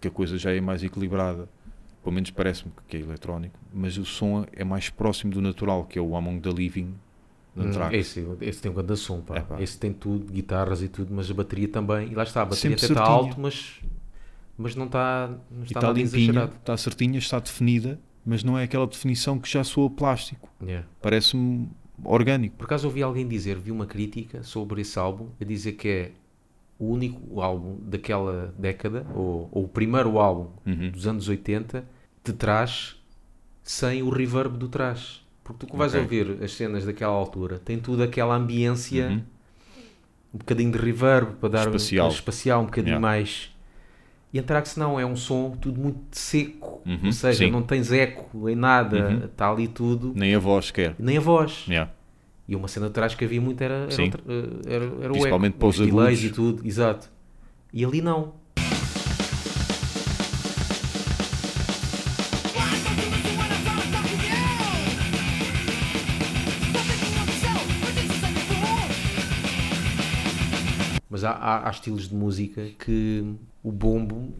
que 0.00 0.08
a 0.08 0.10
coisa 0.10 0.36
já 0.36 0.52
é 0.52 0.60
mais 0.60 0.82
equilibrada, 0.82 1.48
pelo 2.02 2.14
menos 2.14 2.30
parece-me 2.30 2.72
que 2.88 2.96
é 2.96 3.00
eletrónico, 3.00 3.58
mas 3.72 3.96
o 3.96 4.04
som 4.04 4.44
é 4.52 4.64
mais 4.64 4.90
próximo 4.90 5.32
do 5.32 5.40
natural, 5.40 5.84
que 5.84 5.98
é 5.98 6.02
o 6.02 6.16
Among 6.16 6.40
the 6.40 6.50
Living 6.50 6.94
da 7.54 7.64
Hum, 7.64 7.92
esse, 7.92 8.26
esse 8.40 8.62
tem 8.62 8.70
um 8.70 8.74
grande 8.74 8.96
som, 8.96 9.20
pá. 9.20 9.36
É, 9.36 9.40
pá. 9.40 9.60
Esse 9.60 9.78
tem 9.78 9.92
tudo, 9.92 10.32
guitarras 10.32 10.82
e 10.82 10.88
tudo, 10.88 11.14
mas 11.14 11.30
a 11.30 11.34
bateria 11.34 11.68
também. 11.68 12.10
E 12.10 12.14
lá 12.14 12.22
está, 12.22 12.42
a 12.42 12.44
bateria 12.46 12.78
Sempre 12.78 12.94
até 12.94 13.00
está 13.00 13.04
alto, 13.04 13.38
mas, 13.38 13.80
mas 14.56 14.74
não 14.74 14.86
está, 14.86 15.28
não 15.50 15.62
está 15.62 15.80
está 15.80 15.92
limpinha, 15.92 16.44
está 16.44 16.76
certinha, 16.76 17.18
está 17.18 17.38
definida, 17.38 18.00
mas 18.24 18.42
não 18.42 18.58
é 18.58 18.64
aquela 18.64 18.86
definição 18.86 19.38
que 19.38 19.50
já 19.50 19.62
soa 19.62 19.90
plástico. 19.90 20.48
Yeah. 20.62 20.86
Parece-me 21.02 21.68
orgânico. 22.02 22.56
Por 22.56 22.64
acaso 22.64 22.86
ouvi 22.86 23.02
alguém 23.02 23.28
dizer, 23.28 23.58
vi 23.58 23.70
uma 23.70 23.86
crítica 23.86 24.42
sobre 24.42 24.80
esse 24.80 24.98
álbum, 24.98 25.28
a 25.38 25.44
dizer 25.44 25.72
que 25.72 25.88
é 25.88 26.12
o 26.78 26.86
único 26.92 27.40
álbum 27.40 27.76
daquela 27.82 28.52
década, 28.58 29.06
ou, 29.14 29.48
ou 29.52 29.64
o 29.64 29.68
primeiro 29.68 30.18
álbum 30.18 30.48
Uhum. 30.66 30.90
dos 30.90 31.06
anos 31.06 31.28
80, 31.28 31.84
de 32.24 32.32
trás, 32.32 32.96
sem 33.62 34.02
o 34.02 34.08
reverb 34.10 34.56
do 34.56 34.68
trás. 34.68 35.20
Porque 35.44 35.66
tu 35.66 35.70
que 35.72 35.76
vais 35.76 35.92
Ok. 35.92 36.02
ouvir 36.02 36.42
as 36.42 36.52
cenas 36.54 36.84
daquela 36.84 37.12
altura, 37.12 37.58
tem 37.64 37.78
tudo 37.78 38.02
aquela 38.02 38.34
ambiência, 38.34 39.08
Uhum. 39.08 39.22
um 40.34 40.38
bocadinho 40.38 40.72
de 40.72 40.78
reverb 40.78 41.34
para 41.40 41.48
dar 41.50 41.66
Espacial. 41.66 42.06
um 42.06 42.10
espacial, 42.10 42.62
um 42.62 42.66
bocadinho 42.66 42.94
Yeah. 42.94 43.00
mais. 43.00 43.50
E 44.32 44.38
a 44.38 44.42
Trax 44.42 44.76
não, 44.76 44.98
é 44.98 45.04
um 45.04 45.14
som 45.14 45.50
tudo 45.60 45.78
muito 45.78 46.00
seco, 46.12 46.80
Uhum, 46.86 47.00
ou 47.06 47.12
seja, 47.12 47.44
sim. 47.44 47.50
não 47.50 47.62
tens 47.62 47.92
eco 47.92 48.48
em 48.48 48.56
nada, 48.56 49.10
Uhum. 49.10 49.24
está 49.26 49.50
ali 49.50 49.68
tudo, 49.68 50.12
Nem 50.16 50.34
a 50.34 50.38
voz 50.38 50.70
quer. 50.70 50.94
nem 50.98 51.18
a 51.18 51.20
voz. 51.20 51.66
Yeah. 51.68 51.92
E 52.48 52.56
uma 52.56 52.68
cena 52.68 52.86
de 52.88 52.92
trás 52.92 53.14
que 53.14 53.24
havia 53.24 53.40
muito 53.40 53.62
era, 53.62 53.86
era, 53.90 54.02
outra- 54.02 54.22
eh, 54.28 54.74
era, 54.74 54.84
era 54.84 55.08
o 55.08 55.12
Principalmente 55.12 55.52
eco, 55.52 55.58
para 55.60 55.68
os 55.68 55.78
delays 55.78 56.22
e 56.24 56.30
tudo, 56.30 56.66
exato. 56.66 57.10
E 57.72 57.84
ali 57.84 58.02
não. 58.02 58.34
Mas 71.08 71.24
há, 71.24 71.30
há, 71.32 71.68
há 71.68 71.70
estilos 71.70 72.08
de 72.08 72.14
música 72.14 72.66
que 72.78 73.34
o 73.62 73.70
bombo 73.70 74.32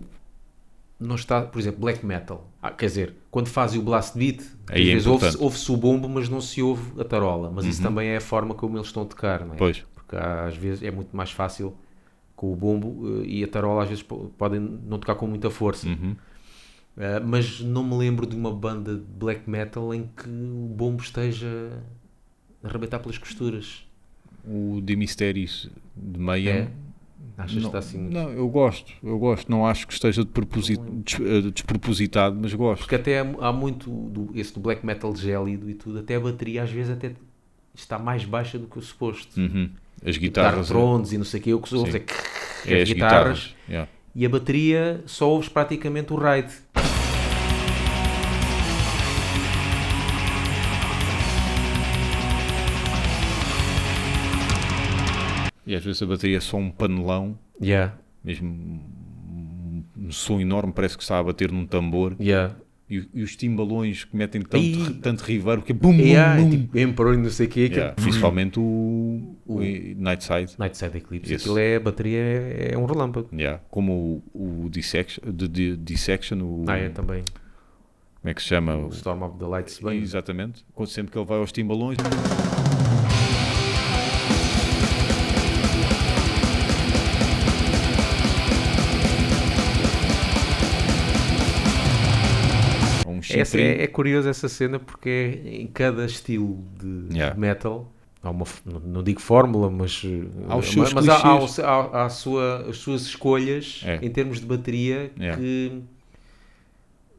não 1.02 1.14
está, 1.16 1.42
por 1.42 1.58
exemplo, 1.58 1.80
black 1.80 2.04
metal. 2.04 2.48
Ah, 2.62 2.70
quer 2.70 2.86
dizer, 2.86 3.14
quando 3.30 3.48
fazem 3.48 3.80
o 3.80 3.82
blast 3.82 4.16
beat, 4.16 4.40
às 4.40 4.76
Aí 4.76 4.88
é 4.90 4.92
vezes 4.94 5.06
ouve-se, 5.06 5.36
ouve-se 5.38 5.72
o 5.72 5.76
bombo, 5.76 6.08
mas 6.08 6.28
não 6.28 6.40
se 6.40 6.62
ouve 6.62 7.00
a 7.00 7.04
tarola. 7.04 7.50
Mas 7.50 7.64
isso 7.64 7.82
também 7.82 8.08
é 8.08 8.16
a 8.16 8.20
forma 8.20 8.54
como 8.54 8.76
eles 8.76 8.86
estão 8.86 9.02
a 9.02 9.06
tocar, 9.06 9.44
não 9.44 9.54
é? 9.54 9.56
Pois. 9.56 9.84
Porque 9.94 10.16
às 10.16 10.56
vezes 10.56 10.82
é 10.82 10.90
muito 10.90 11.14
mais 11.16 11.30
fácil 11.30 11.74
com 12.36 12.52
o 12.52 12.56
bombo 12.56 13.20
eh, 13.22 13.26
e 13.26 13.44
a 13.44 13.48
tarola 13.48 13.82
às 13.82 13.88
vezes 13.88 14.02
po- 14.02 14.30
podem 14.38 14.60
não 14.60 14.98
tocar 14.98 15.14
com 15.14 15.26
muita 15.26 15.50
força. 15.50 15.88
Uhum. 15.88 16.14
Eh, 16.96 17.20
mas 17.20 17.60
não 17.60 17.82
me 17.84 17.96
lembro 17.96 18.26
de 18.26 18.36
uma 18.36 18.52
banda 18.52 18.94
de 18.96 19.02
black 19.04 19.48
metal 19.48 19.92
em 19.94 20.08
que 20.16 20.28
o 20.28 20.68
bombo 20.74 21.02
esteja 21.02 21.48
a 22.62 22.68
arrebentar 22.68 22.98
pelas 23.00 23.18
costuras. 23.18 23.86
O 24.46 24.80
de 24.82 24.96
Mistérios 24.96 25.70
de 25.96 26.18
Meia. 26.18 26.50
É? 26.50 26.68
Achas 27.38 27.52
que 27.54 27.60
Não, 27.60 27.66
está 27.66 27.78
assim 27.78 27.98
muito... 27.98 28.12
não, 28.14 28.30
eu 28.30 28.48
gosto, 28.48 28.92
eu 29.02 29.18
gosto. 29.18 29.50
Não 29.50 29.66
acho 29.66 29.86
que 29.86 29.92
esteja 29.94 30.22
de 30.22 30.30
proposi- 30.30 30.76
des- 30.76 31.18
eh, 31.20 31.50
despropositado, 31.50 32.36
mas 32.40 32.52
gosto. 32.54 32.80
Porque 32.82 32.94
até 32.94 33.20
há- 33.20 33.34
há 33.40 33.52
muito 33.52 33.90
do, 33.90 34.30
esse 34.34 34.52
do 34.52 34.60
black 34.60 34.84
metal 34.84 35.14
gélido 35.16 35.68
e 35.70 35.74
tudo, 35.74 35.98
até 36.00 36.16
a 36.16 36.20
bateria 36.20 36.62
às 36.62 36.70
vezes 36.70 36.92
até 36.92 37.12
está 37.74 37.98
mais 37.98 38.24
baixa 38.24 38.58
do 38.58 38.66
que 38.66 38.78
o 38.78 38.82
suposto. 38.82 39.40
Uhum. 39.40 39.70
As 40.04 40.16
guitarras. 40.18 40.68
trones 40.68 41.12
e 41.12 41.18
não 41.18 41.24
sei 41.24 41.40
o 41.40 41.42
que, 41.42 41.50
eu 41.50 41.60
que 41.60 41.68
Sim. 41.68 41.76
é, 42.66 42.72
é, 42.72 42.76
as 42.76 42.82
as 42.82 42.88
guitarras, 42.92 43.38
guitarras. 43.38 43.54
yeah. 43.68 43.88
e 44.14 44.26
a 44.26 44.28
bateria 44.28 45.02
só 45.06 45.28
ouves 45.30 45.48
praticamente 45.48 46.12
o 46.12 46.16
ride. 46.16 46.52
Às 55.82 55.86
vezes 55.86 56.02
a 56.02 56.06
bateria 56.06 56.36
é 56.36 56.40
só 56.40 56.56
um 56.56 56.70
panelão, 56.70 57.36
Yeah, 57.60 57.94
mesmo 58.24 58.48
um, 58.48 59.84
som 60.10 60.40
enorme, 60.40 60.72
parece 60.72 60.96
que 60.96 61.02
está 61.02 61.18
a 61.18 61.22
bater 61.22 61.50
num 61.52 61.66
tambor. 61.66 62.14
yeah. 62.20 62.54
E, 62.90 63.08
e 63.14 63.22
os 63.22 63.34
timbalões 63.36 64.04
que 64.04 64.14
metem 64.14 64.42
tanto, 64.42 64.62
Ih. 64.62 64.94
tanto 65.00 65.20
reverb 65.22 65.62
que 65.62 65.72
é 65.72 65.74
bum, 65.74 65.96
bum, 65.96 66.02
Yeah, 66.02 66.40
bum. 66.42 66.50
tipo, 66.50 66.78
Emperor 66.78 67.14
e 67.14 67.16
não 67.16 67.30
sei 67.30 67.46
o 67.46 67.48
que, 67.48 67.60
Yeah, 67.60 67.94
Principalmente 67.94 68.60
o, 68.60 69.34
o 69.46 69.60
Nightside. 69.60 70.56
Nightside 70.58 70.98
Eclipse, 70.98 71.34
aquilo 71.34 71.58
é, 71.58 71.76
a 71.76 71.80
bateria 71.80 72.18
é, 72.20 72.70
é 72.74 72.78
um 72.78 72.84
relâmpago. 72.84 73.28
Yeah. 73.32 73.62
Como 73.70 74.22
o, 74.34 74.64
o 74.66 74.68
Dissection, 74.68 75.22
de, 75.32 75.48
de- 75.48 75.76
Dissection 75.76 76.38
o, 76.42 76.64
Ah, 76.68 76.76
é 76.76 76.90
também. 76.90 77.22
como 78.20 78.30
é 78.30 78.34
que 78.34 78.42
se 78.42 78.48
chama? 78.48 78.76
O 78.76 78.88
Storm 78.90 79.22
of 79.22 79.38
the 79.38 79.46
Lights 79.46 79.78
bem. 79.78 79.98
Exatamente. 80.02 80.62
Quando 80.74 80.88
sempre 80.88 81.12
que 81.12 81.18
ele 81.18 81.26
vai 81.26 81.38
aos 81.38 81.50
timbalões. 81.50 81.96
Essa 93.42 93.58
é, 93.60 93.82
é 93.82 93.86
curioso 93.86 94.28
essa 94.28 94.48
cena 94.48 94.78
porque 94.78 95.08
é 95.44 95.48
em 95.62 95.66
cada 95.66 96.04
estilo 96.06 96.58
de 96.80 97.14
Yeah. 97.16 97.38
metal 97.38 97.92
há 98.22 98.30
uma, 98.30 98.44
não, 98.84 99.02
digo 99.02 99.20
fórmula, 99.20 99.68
mas, 99.70 100.00
eh, 100.04 100.22
Há 100.48 100.56
os 100.56 100.66
mas, 100.66 100.88
seus 100.90 100.92
mas 100.94 101.08
há, 101.08 101.16
há, 101.16 101.38
há- 101.68 102.02
há 102.02 102.04
a 102.04 102.08
sua- 102.08 102.66
as 102.68 102.76
suas 102.78 103.02
escolhas 103.02 103.82
É. 103.84 103.98
em 104.00 104.08
termos 104.10 104.38
de 104.40 104.46
bateria 104.46 105.10
que, 105.36 105.82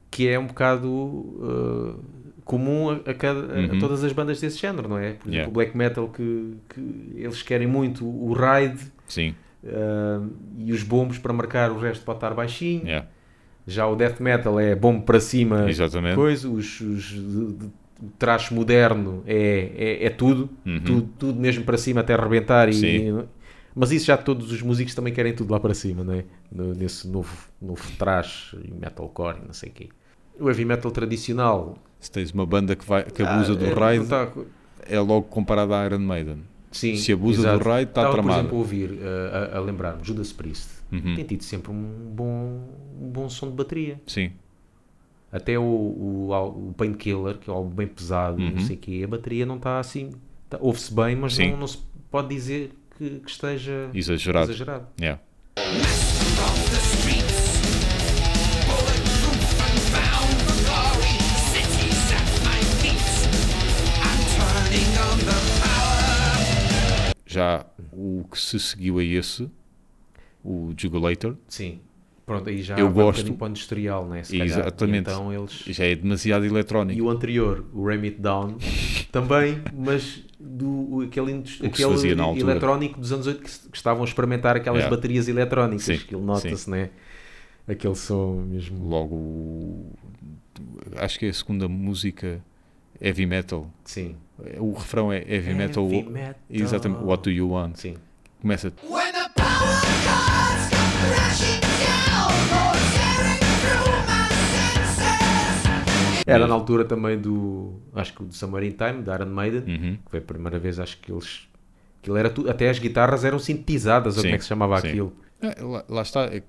que 0.10 0.28
é 0.30 0.38
um 0.40 0.48
bocado 0.48 1.98
eh, 1.98 2.00
comum 2.46 2.90
a, 2.90 2.96
a 3.10 3.14
cada- 3.14 3.54
a 3.54 3.60
Uhum. 3.74 3.80
todas 3.80 4.04
as 4.04 4.12
bandas 4.14 4.40
desse 4.40 4.58
género, 4.60 4.88
não 4.88 4.98
é? 4.98 5.14
Por 5.14 5.28
exemplo, 5.28 5.32
Yeah. 5.34 5.50
o 5.50 5.54
black 5.54 5.76
metal 5.78 6.08
que, 6.10 6.56
que 6.70 7.12
eles 7.16 7.42
querem 7.42 7.68
muito 7.68 8.06
o 8.06 8.34
ride 8.34 8.80
eh, 9.66 10.20
e 10.58 10.72
os 10.72 10.84
bombos 10.84 11.18
para 11.18 11.34
marcar 11.34 11.72
o 11.72 11.80
resto 11.80 12.04
pode 12.06 12.18
estar 12.18 12.34
baixinho. 12.34 12.86
yeah. 12.86 13.08
Já 13.66 13.88
o 13.88 13.96
death 13.96 14.20
metal 14.20 14.60
é 14.60 14.76
bombo 14.76 15.04
para 15.04 15.20
cima, 15.20 15.70
exatamente. 15.70 16.16
coisa, 16.16 16.50
os, 16.50 16.82
os 16.82 17.04
de, 17.04 17.54
de, 17.54 17.70
moderno 18.52 19.24
é, 19.26 19.72
é, 19.76 20.06
é 20.06 20.10
tudo, 20.10 20.50
Uhum. 20.66 20.80
tudo, 20.82 21.10
tudo 21.18 21.40
mesmo 21.40 21.64
para 21.64 21.78
cima 21.78 22.02
até 22.02 22.14
arrebentar. 22.14 22.68
E, 22.68 22.74
Sim. 22.74 23.24
mas 23.74 23.92
isso 23.92 24.06
já 24.08 24.18
todos 24.18 24.52
os 24.52 24.62
músicos 24.62 24.94
também 24.94 25.14
querem 25.14 25.34
tudo 25.34 25.52
lá 25.52 25.60
para 25.60 25.74
cima, 25.74 26.04
não 26.04 26.14
é? 26.14 26.26
No- 26.52 26.74
nesse 26.74 27.08
novo, 27.08 27.48
novo 27.62 27.84
traje 27.98 28.58
e 28.64 28.72
metalcore 28.74 29.38
e 29.42 29.48
não 29.48 29.54
sei 29.54 29.70
o 29.70 29.72
quê. 29.74 29.90
O 30.40 30.50
heavy 30.50 30.66
metal 30.66 30.92
tradicional 30.92 31.78
Se 32.00 32.12
tens 32.12 32.32
uma 32.32 32.46
banda 32.46 32.76
que, 32.76 32.86
vai, 32.86 33.04
que 33.04 33.22
abusa 33.22 33.54
ah, 33.54 33.56
do 33.56 33.66
é, 33.66 33.74
raid, 33.74 34.00
não 34.00 34.08
tá- 34.10 34.32
é 34.86 35.00
logo 35.00 35.24
comparado 35.24 35.74
à 35.74 35.86
Iron 35.86 36.00
Maiden. 36.00 36.40
Sim, 36.74 36.96
se 36.96 37.12
abusa 37.14 37.42
do 37.42 37.48
exato. 37.48 37.64
raid, 37.70 37.90
está 37.90 38.02
Estava, 38.02 38.14
tramado. 38.14 38.34
por 38.34 38.40
exemplo, 38.40 38.58
a 38.58 38.60
ouvir, 38.60 38.90
uh, 38.92 39.54
a, 39.54 39.58
a 39.58 39.62
lembrar-me, 39.62 40.04
Judas 40.04 40.32
Priest 40.34 40.70
Uhum. 40.92 41.16
tem 41.16 41.26
tido 41.26 41.44
sempre 41.44 41.72
um 41.72 42.12
bom, 42.14 42.62
um 43.02 43.10
bom 43.10 43.28
som 43.30 43.48
de 43.50 43.54
bateria. 43.56 44.00
Sim, 44.06 44.32
Até 45.32 45.58
o, 45.58 45.64
o, 45.64 46.30
o 46.70 46.74
Painkiller, 46.78 47.38
que 47.40 47.50
é 47.50 47.54
algo 47.54 47.70
bem 47.70 47.88
pesado, 47.88 48.40
Uhum. 48.42 48.52
não 48.52 48.60
sei 48.60 48.76
o 48.76 48.80
quê, 48.80 49.02
a 49.04 49.08
bateria 49.08 49.46
não 49.46 49.56
está 49.56 49.80
assim. 49.80 50.12
tá- 50.50 50.58
Ouve-se 50.62 50.94
bem, 50.94 51.16
mas 51.16 51.36
não, 51.38 51.58
não 51.58 51.68
se 51.68 51.80
pode 52.12 52.28
dizer 52.30 52.72
que, 52.98 53.20
que 53.22 53.30
esteja 53.32 53.90
exagerado. 53.94 54.46
exagerado. 54.52 54.88
Yeah. 55.00 55.20
Já 67.34 67.66
o 67.92 68.26
que 68.32 68.40
se 68.40 68.60
seguiu 68.60 69.00
a 69.00 69.04
esse, 69.04 69.50
o 70.44 70.74
Jugulator, 70.78 71.36
Sim. 71.48 71.80
Pronto, 72.26 72.50
aí 72.50 72.62
já 72.62 72.78
Eu 72.78 72.88
um 72.88 72.94
gosto. 72.94 73.34
para 73.34 73.48
o 73.48 73.50
industrial, 73.50 74.08
né? 74.08 74.24
Se. 74.24 74.40
Exatamente. 74.40 75.10
Então 75.10 75.34
eles... 75.34 75.52
já 75.68 75.84
é 75.86 75.96
demasiado 75.96 76.46
eletrónico. 76.46 76.98
E 76.98 77.02
o 77.02 77.10
anterior, 77.10 77.66
o 77.74 77.86
Ram 77.86 78.02
It 78.04 78.22
Down, 78.22 78.58
também, 79.12 79.62
mas 79.74 80.24
do 80.40 81.02
aquele, 81.02 81.44
aquele 81.66 82.40
eletrónico 82.40 83.00
dos 83.00 83.12
anos 83.12 83.28
80 83.28 83.44
que, 83.44 83.70
que 83.70 83.78
estavam 83.78 84.04
a 84.04 84.06
experimentar 84.06 84.56
aquelas 84.56 84.80
Yeah. 84.80 84.96
baterias 84.96 85.28
eletrónicas, 85.28 85.86
Sim, 85.86 85.98
que 85.98 86.16
ele 86.16 86.24
nota-se, 86.24 86.70
né? 86.70 86.92
Aquele 87.68 87.96
som 87.96 88.46
mesmo. 88.48 88.88
Logo, 88.88 89.92
acho 90.98 91.20
que 91.20 91.26
é 91.26 91.30
a 91.30 91.34
segunda 91.34 91.68
música 91.68 92.42
heavy 93.04 93.26
metal. 93.26 93.70
Sim. 93.84 94.16
O 94.60 94.74
refrão 94.74 95.12
é 95.12 95.18
heavy 95.28 95.54
metal. 95.54 95.86
Heavy 95.92 96.10
metal. 96.10 96.36
Exatamente. 96.50 97.04
What 97.04 97.24
do 97.24 97.30
you 97.32 97.50
want? 97.50 97.76
Sim. 97.78 97.96
Começa. 98.42 98.74
When 98.90 99.12
the 99.14 99.30
power 99.36 99.82
comes 100.06 100.70
crashing 100.70 101.60
down. 101.62 102.34
Era 106.26 106.48
na 106.48 106.54
altura 106.54 106.86
também 106.86 107.18
do. 107.20 107.74
Acho 107.94 108.14
que 108.14 108.24
o 108.24 108.26
do 108.26 108.34
Summer 108.34 108.64
in 108.64 108.72
Time, 108.72 109.02
da 109.04 109.16
Iron 109.16 109.26
Maiden, 109.28 109.62
Uhum. 109.68 109.96
que 109.98 110.10
foi 110.10 110.20
a 110.20 110.22
primeira 110.22 110.58
vez, 110.58 110.80
acho 110.80 110.98
que 111.00 111.12
eles. 111.12 111.48
Aquilo 112.02 112.18
era 112.18 112.30
tudo, 112.30 112.50
até 112.50 112.70
as 112.70 112.80
guitarras 112.80 113.24
eram 113.26 113.40
sintetizadas, 113.40 114.18
ou 114.18 114.24
como 114.24 114.36
é 114.36 114.38
que 114.38 114.44
se 114.44 114.50
chamava 114.50 114.80
sim. 114.82 114.88
aquilo? 114.90 115.14
É, 115.42 115.62
lá, 115.62 115.86
lá 115.88 116.02
está. 116.02 116.22
é- 116.26 116.44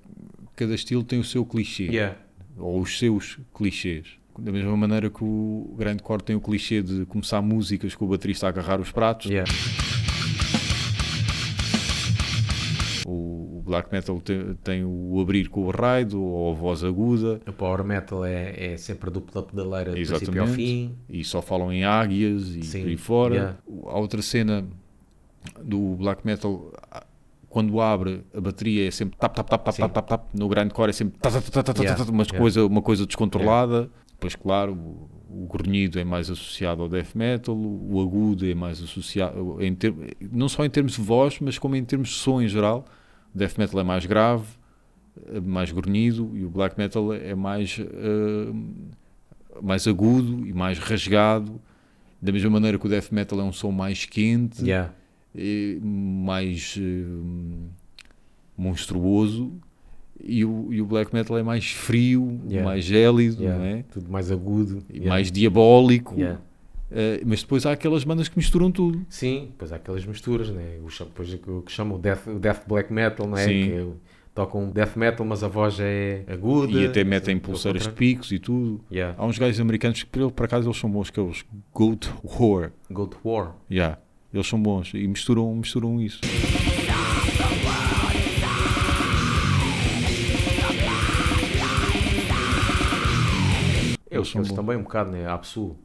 cada 0.55 0.73
estilo 0.73 1.03
tem 1.03 1.19
o 1.19 1.23
seu 1.23 1.45
clichê, 1.45 1.83
Yeah. 1.85 2.15
ou 2.57 2.79
os 2.81 2.97
seus 2.97 3.37
clichês. 3.53 4.17
Da 4.37 4.51
mesma 4.51 4.75
maneira 4.75 5.09
que 5.09 5.23
o 5.23 5.73
grindcore 5.77 6.21
tem 6.23 6.35
o 6.35 6.41
clichê 6.41 6.81
de 6.81 7.05
começar 7.05 7.41
músicas 7.41 7.95
com 7.95 8.05
o 8.05 8.07
baterista 8.09 8.45
a 8.47 8.49
agarrar 8.49 8.79
os 8.81 8.91
pratos, 8.91 9.29
Yeah. 9.31 9.49
o 13.07 13.35
o 13.55 13.61
black 13.65 13.91
metal 13.91 14.21
te- 14.21 14.55
tem, 14.63 14.83
o 14.85 15.19
abrir 15.19 15.49
com 15.49 15.61
o 15.61 15.71
raido 15.71 16.21
ou 16.21 16.51
a 16.51 16.53
voz 16.53 16.83
aguda 16.83 17.41
O 17.47 17.51
power 17.53 17.83
metal 17.83 18.23
é, 18.23 18.73
é 18.73 18.77
sempre 18.77 19.09
a 19.09 19.11
dupla 19.13 19.41
pedaleira 19.41 19.89
do 19.89 19.95
princípio 19.95 20.39
ao 20.41 20.47
Exatamente. 20.47 20.55
fim. 20.55 20.95
e 21.09 21.23
só 21.23 21.41
falam 21.41 21.73
em 21.73 21.83
águias 21.83 22.49
e 22.49 22.61
Sim, 22.61 22.81
por 22.81 22.87
aí 22.89 22.97
fora. 22.97 23.33
yeah. 23.35 23.57
A 23.87 23.97
outra 23.97 24.21
cena 24.21 24.63
do 25.63 25.95
black 25.95 26.23
metal, 26.27 26.71
quando 27.49 27.81
abre, 27.81 28.21
a 28.35 28.41
bateria 28.41 28.87
é 28.87 28.91
sempre 28.91 29.17
tap, 29.17 29.33
tap, 29.35 29.49
tap, 29.49 29.63
tap, 29.65 29.75
tap, 29.75 29.91
tap, 29.93 30.07
tap. 30.09 30.27
No 30.37 30.47
grindcore 30.47 30.89
é 30.89 30.93
sempre 30.93 31.17
tap, 31.19 31.33
tap, 31.33 31.43
tap, 31.43 31.65
tap, 31.65 31.77
Yeah, 31.79 31.97
tap, 31.97 32.09
uma, 32.13 32.21
yeah. 32.23 32.37
coisa, 32.37 32.65
uma 32.65 32.81
coisa 32.83 33.05
descontrolada. 33.07 33.89
Depois, 34.25 34.35
claro, 34.35 34.73
o, 34.73 35.43
o 35.43 35.47
grunhido 35.47 35.99
é 35.99 36.03
mais 36.03 36.29
associado 36.29 36.81
ao 36.81 36.89
death 36.89 37.13
metal, 37.15 37.55
o 37.55 38.01
agudo 38.01 38.45
é 38.49 38.55
mais 38.55 38.81
associado, 38.81 39.57
em 39.63 39.75
ter- 39.75 39.93
não 40.31 40.49
só 40.49 40.65
em 40.65 40.69
termos 40.69 40.93
de 40.93 41.01
voz, 41.01 41.39
mas 41.39 41.57
como 41.59 41.75
em 41.75 41.83
termos 41.85 42.09
de 42.09 42.15
som 42.15 42.41
em 42.41 42.47
geral. 42.47 42.85
O 43.33 43.37
death 43.37 43.57
metal 43.57 43.79
é 43.79 43.83
mais 43.83 44.05
grave, 44.05 44.45
é 45.27 45.39
mais 45.39 45.71
grunhido, 45.71 46.31
e 46.33 46.43
o 46.43 46.49
black 46.49 46.77
metal 46.77 47.13
é 47.13 47.35
mais, 47.35 47.77
eh, 47.79 48.53
mais 49.61 49.87
agudo 49.87 50.45
e 50.47 50.53
mais 50.53 50.79
rasgado. 50.79 51.61
Da 52.21 52.31
mesma 52.31 52.49
maneira 52.49 52.79
que 52.79 52.85
o 52.85 52.89
death 52.89 53.11
metal 53.11 53.39
é 53.39 53.43
um 53.43 53.51
som 53.53 53.71
mais 53.71 54.05
quente, 54.05 54.63
Yeah. 54.65 54.91
mais 55.83 56.75
eh, 56.79 57.69
monstruoso, 58.57 59.51
e 60.25 60.43
o, 60.43 60.73
e 60.73 60.81
o 60.81 60.85
black 60.85 61.13
metal 61.13 61.37
é 61.37 61.43
mais 61.43 61.65
frio, 61.71 62.39
Yeah. 62.47 62.67
mais 62.67 62.83
gélido, 62.83 63.41
Yeah. 63.43 63.63
não 63.63 63.69
é? 63.77 63.83
Tudo 63.83 64.11
mais 64.11 64.31
agudo. 64.31 64.83
E 64.89 64.93
Yeah. 64.93 65.09
mais 65.09 65.31
diabólico. 65.31 66.15
Eh, 66.91 67.21
mas 67.25 67.41
depois 67.41 67.65
há 67.65 67.71
aquelas 67.71 68.03
bandas 68.03 68.27
que 68.27 68.37
misturam 68.37 68.71
tudo. 68.71 69.05
Sim, 69.09 69.47
depois 69.47 69.71
há 69.71 69.75
aquelas 69.77 70.05
misturas, 70.05 70.49
né? 70.49 70.77
o, 70.83 70.87
depois 71.03 71.33
o 71.33 71.61
que 71.61 71.71
chamam 71.71 71.97
o 71.97 71.99
death, 71.99 72.27
o 72.27 72.39
death 72.39 72.67
black 72.67 72.93
metal, 72.93 73.27
não 73.27 73.37
é? 73.37 73.43
Sim. 73.45 73.63
Que 73.65 73.71
é 73.71 73.85
tocam 74.35 74.69
death 74.69 74.95
metal, 74.97 75.25
mas 75.25 75.43
a 75.43 75.47
voz 75.47 75.79
é 75.79 76.23
aguda. 76.27 76.73
E 76.73 76.85
até 76.85 77.03
metem 77.03 77.35
Sim, 77.35 77.39
pulseiras 77.41 77.83
de 77.83 77.89
picos 77.91 78.31
e 78.31 78.37
tudo. 78.37 78.81
Yeah. 78.91 79.15
Há 79.17 79.25
uns 79.25 79.37
gajos 79.39 79.59
americanos 79.61 80.03
que, 80.03 80.09
por 80.29 80.45
acaso, 80.45 80.67
eles 80.67 80.77
são 80.77 80.91
bons, 80.91 81.09
que 81.09 81.19
é 81.19 81.23
os 81.23 81.45
Goat 81.73 82.09
War. 82.23 82.71
Go 82.91 83.07
to 83.07 83.17
war. 83.23 83.55
Yeah. 83.71 83.97
Eles 84.33 84.45
são 84.45 84.61
bons 84.61 84.91
e 84.93 85.07
misturam, 85.07 85.55
misturam 85.55 86.01
isso. 86.01 86.19
Eles, 94.25 94.31
são 94.31 94.41
eles 94.41 94.49
bons. 94.49 94.55
também 94.55 94.77
um 94.77 94.83
bocado, 94.83 95.11
né? 95.11 95.27
Apsu, 95.27 95.75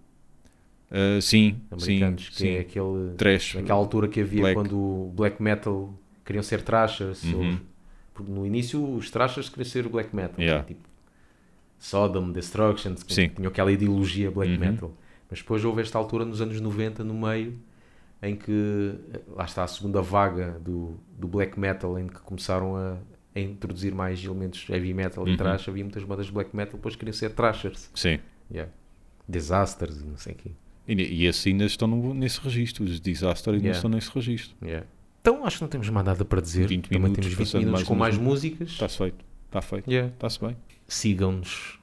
Uh, 0.92 1.22
sim, 1.22 1.60
americanos, 1.70 2.24
sim, 2.24 2.30
que 2.32 2.36
sim. 2.36 2.48
é 2.48 2.58
aquele, 2.60 3.14
Trash. 3.16 3.54
aquela 3.56 3.78
altura 3.78 4.08
que 4.08 4.22
havia 4.22 4.40
Black. 4.40 4.54
quando 4.56 4.76
o 4.76 5.12
black 5.14 5.40
metal 5.40 5.94
queriam 6.24 6.42
ser 6.42 6.62
trashers. 6.62 7.22
Uhum. 7.22 7.52
ou- 7.52 7.58
porque 8.12 8.32
no 8.32 8.44
início 8.44 8.84
os 8.96 9.08
trashers 9.08 9.48
queriam 9.48 9.64
ser 9.70 9.86
o 9.86 9.88
black 9.90 10.14
metal. 10.14 10.40
Yeah. 10.40 10.64
Tipo, 10.64 10.80
Sodom, 11.78 12.32
Destruction, 12.32 12.94
que 12.96 13.14
Sim. 13.14 13.28
tinham 13.28 13.48
aquela 13.50 13.70
ideologia 13.70 14.30
black 14.32 14.52
Uhum. 14.52 14.58
metal. 14.58 14.92
Mas 15.30 15.38
depois 15.38 15.64
houve 15.64 15.80
esta 15.80 15.96
altura 15.96 16.24
nos 16.24 16.40
anos 16.40 16.60
90, 16.60 17.04
no 17.04 17.14
meio, 17.14 17.56
em 18.20 18.34
que 18.34 18.94
eh, 19.14 19.20
lá 19.34 19.44
está 19.44 19.62
a 19.62 19.68
segunda 19.68 20.02
vaga 20.02 20.58
do, 20.60 20.98
do 21.16 21.28
black 21.28 21.58
metal, 21.58 21.96
em 21.98 22.08
que 22.08 22.18
começaram 22.20 22.74
a, 22.76 22.96
a 23.34 23.40
introduzir 23.40 23.94
mais 23.94 24.22
elementos 24.24 24.68
heavy 24.68 24.92
metal 24.94 25.26
e 25.26 25.30
Uhum. 25.32 25.36
thrash. 25.36 25.68
Havia 25.68 25.84
muitas 25.84 26.02
bandas 26.04 26.26
de 26.26 26.32
black 26.32 26.54
metal, 26.54 26.74
depois 26.76 26.96
queriam 26.96 27.12
ser 27.12 27.30
trashers. 27.30 27.90
Sim. 27.94 28.18
Yeah. 28.50 28.70
Disasters, 29.28 30.00
e 30.00 30.04
não 30.04 30.16
sei 30.16 30.32
o 30.32 30.36
quê. 30.36 30.50
E, 30.88 30.94
e 30.94 31.26
esses 31.26 31.46
ainda 31.46 31.64
estão 31.64 31.86
no- 31.86 32.12
nesse 32.14 32.40
registro. 32.40 32.84
Os 32.84 33.00
Disaster 33.00 33.52
ainda 33.54 33.64
Yeah. 33.66 33.78
estão 33.78 33.90
nesse 33.90 34.10
registro. 34.12 34.56
Yeah. 34.62 34.86
Então 35.20 35.44
acho 35.46 35.58
que 35.58 35.62
não 35.62 35.68
temos 35.68 35.88
mais 35.90 36.04
nada 36.06 36.24
para 36.24 36.40
dizer. 36.40 36.66
20 36.66 36.88
Também 36.88 37.02
minutos, 37.02 37.24
temos 37.26 37.38
20 37.38 37.46
passando 37.46 37.60
minutos 37.60 37.80
mais 37.82 37.88
com 37.88 37.94
mais 37.94 38.18
músicas. 38.18 38.70
Está-se 38.70 38.96
feito. 38.98 39.24
Está 39.46 39.60
feito. 39.62 39.90
Está-se 39.92 40.40
bem. 40.40 40.56
Sigam-nos. 40.88 41.78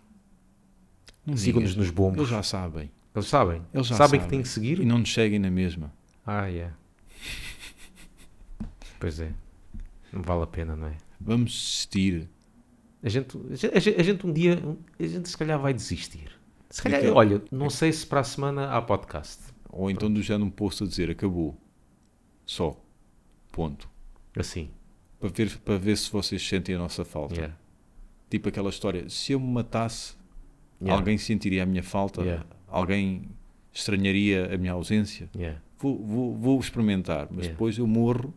Sigam-nos 1.36 1.76
nos 1.76 1.90
bombos. 1.90 2.18
Eles 2.20 2.30
já 2.30 2.42
sabem. 2.44 2.90
Eles 3.16 3.28
sabem. 3.28 3.62
Eles 3.74 3.88
já 3.88 3.96
sabem, 3.96 4.20
sabem. 4.20 4.22
que 4.22 4.28
têm 4.30 4.42
que 4.42 4.48
seguir. 4.50 4.80
E 4.80 4.86
não 4.86 4.98
nos 5.00 5.14
seguem 5.14 5.40
na 5.40 5.50
mesma. 5.52 5.94
Ah, 6.26 6.48
yeah. 6.48 6.76
Pois 9.00 9.20
é. 9.20 9.32
Não 10.12 10.22
vale 10.22 10.44
a 10.44 10.48
pena, 10.48 10.76
não 10.76 10.88
é? 10.88 10.98
Vamos 11.20 11.52
desistir. 11.52 12.30
A 13.04 13.10
gente, 13.10 13.38
a 13.52 13.56
gente, 13.80 14.00
a 14.00 14.04
gente 14.04 14.28
um 14.28 14.34
dia, 14.34 14.60
a 15.00 15.04
gente 15.06 15.30
se 15.30 15.38
calhar 15.38 15.60
vai 15.60 15.74
desistir. 15.74 16.32
Se 16.70 16.82
calhar, 16.82 17.02
olha, 17.14 17.42
não 17.52 17.70
sei 17.70 17.92
se 17.94 18.06
para 18.06 18.20
a 18.20 18.24
semana 18.24 18.72
há 18.72 18.82
podcast. 18.82 19.44
Ou 19.70 19.90
então 19.90 20.12
do 20.12 20.22
género 20.22 20.46
um 20.46 20.50
post 20.50 20.84
a 20.84 20.88
dizer 20.88 21.10
acabou. 21.10 21.56
Só. 22.46 22.82
Ponto. 23.52 23.90
Assim. 24.36 24.70
Para 25.20 25.30
ver, 25.30 25.58
para 25.60 25.78
ver 25.78 25.98
se 25.98 26.12
vocês 26.12 26.46
sentem 26.46 26.76
a 26.76 26.78
nossa 26.78 27.04
falta. 27.06 27.36
Yeah. 27.36 27.58
Tipo 28.30 28.50
aquela 28.50 28.70
história. 28.70 29.10
Se 29.10 29.32
eu 29.34 29.40
me 29.40 29.48
matasse, 29.48 30.16
Yeah. 30.80 30.96
alguém 30.96 31.18
sentiria 31.18 31.64
a 31.64 31.66
minha 31.66 31.82
falta. 31.82 32.22
Yeah. 32.22 32.46
Alguém 32.68 33.30
estranharia 33.74 34.54
a 34.54 34.58
minha 34.58 34.74
ausência. 34.74 35.28
Vou, 35.80 35.98
vou, 36.06 36.36
vou 36.36 36.60
experimentar. 36.60 37.28
Mas 37.32 37.48
depois 37.48 37.78
eu 37.80 37.88
morro. 37.88 38.32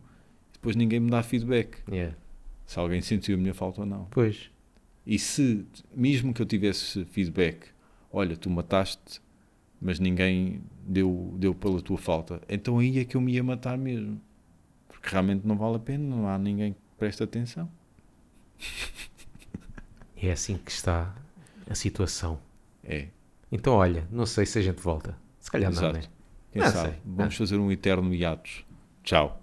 Depois 0.53 0.75
ninguém 0.75 0.99
me 0.99 1.09
dá 1.11 1.21
feedback. 1.21 1.77
Se 2.71 2.79
alguém 2.79 3.01
sentiu 3.01 3.35
a 3.35 3.37
minha 3.37 3.53
falta 3.53 3.81
ou 3.81 3.85
não. 3.85 4.05
Pois. 4.11 4.49
E 5.05 5.19
se, 5.19 5.65
mesmo 5.93 6.33
que 6.33 6.41
eu 6.41 6.45
tivesse 6.45 7.03
feedback, 7.03 7.67
olha, 8.09 8.37
tu 8.37 8.49
mataste, 8.49 9.19
mas 9.81 9.99
ninguém 9.99 10.61
deu, 10.87 11.33
deu 11.37 11.53
pela 11.53 11.81
tua 11.81 11.97
falta, 11.97 12.41
então 12.47 12.79
aí 12.79 12.97
é 12.99 13.03
que 13.03 13.17
eu 13.17 13.19
me 13.19 13.33
ia 13.33 13.43
matar 13.43 13.77
mesmo. 13.77 14.21
Porque 14.87 15.09
realmente 15.09 15.45
não 15.45 15.57
vale 15.57 15.75
a 15.75 15.79
pena, 15.79 16.15
não 16.15 16.29
há 16.29 16.37
ninguém 16.37 16.71
que 16.71 16.79
preste 16.97 17.21
atenção. 17.21 17.69
É 20.15 20.31
assim 20.31 20.57
que 20.57 20.71
está 20.71 21.13
a 21.69 21.75
situação. 21.75 22.39
É, 22.85 23.07
Então, 23.51 23.73
olha, 23.73 24.07
não 24.09 24.25
sei 24.25 24.45
se 24.45 24.57
a 24.59 24.61
gente 24.61 24.79
volta. 24.79 25.17
Se 25.41 25.51
calhar 25.51 25.69
não, 25.73 25.77
exato. 25.77 25.97
né? 25.97 26.03
Quem 26.53 26.61
Não 26.61 26.71
sabe? 26.71 26.89
sei. 26.91 26.99
Vamos 27.05 27.35
fazer 27.35 27.57
um 27.57 27.69
eterno 27.69 28.13
hiatus. 28.13 28.63
Tchau. 29.03 29.41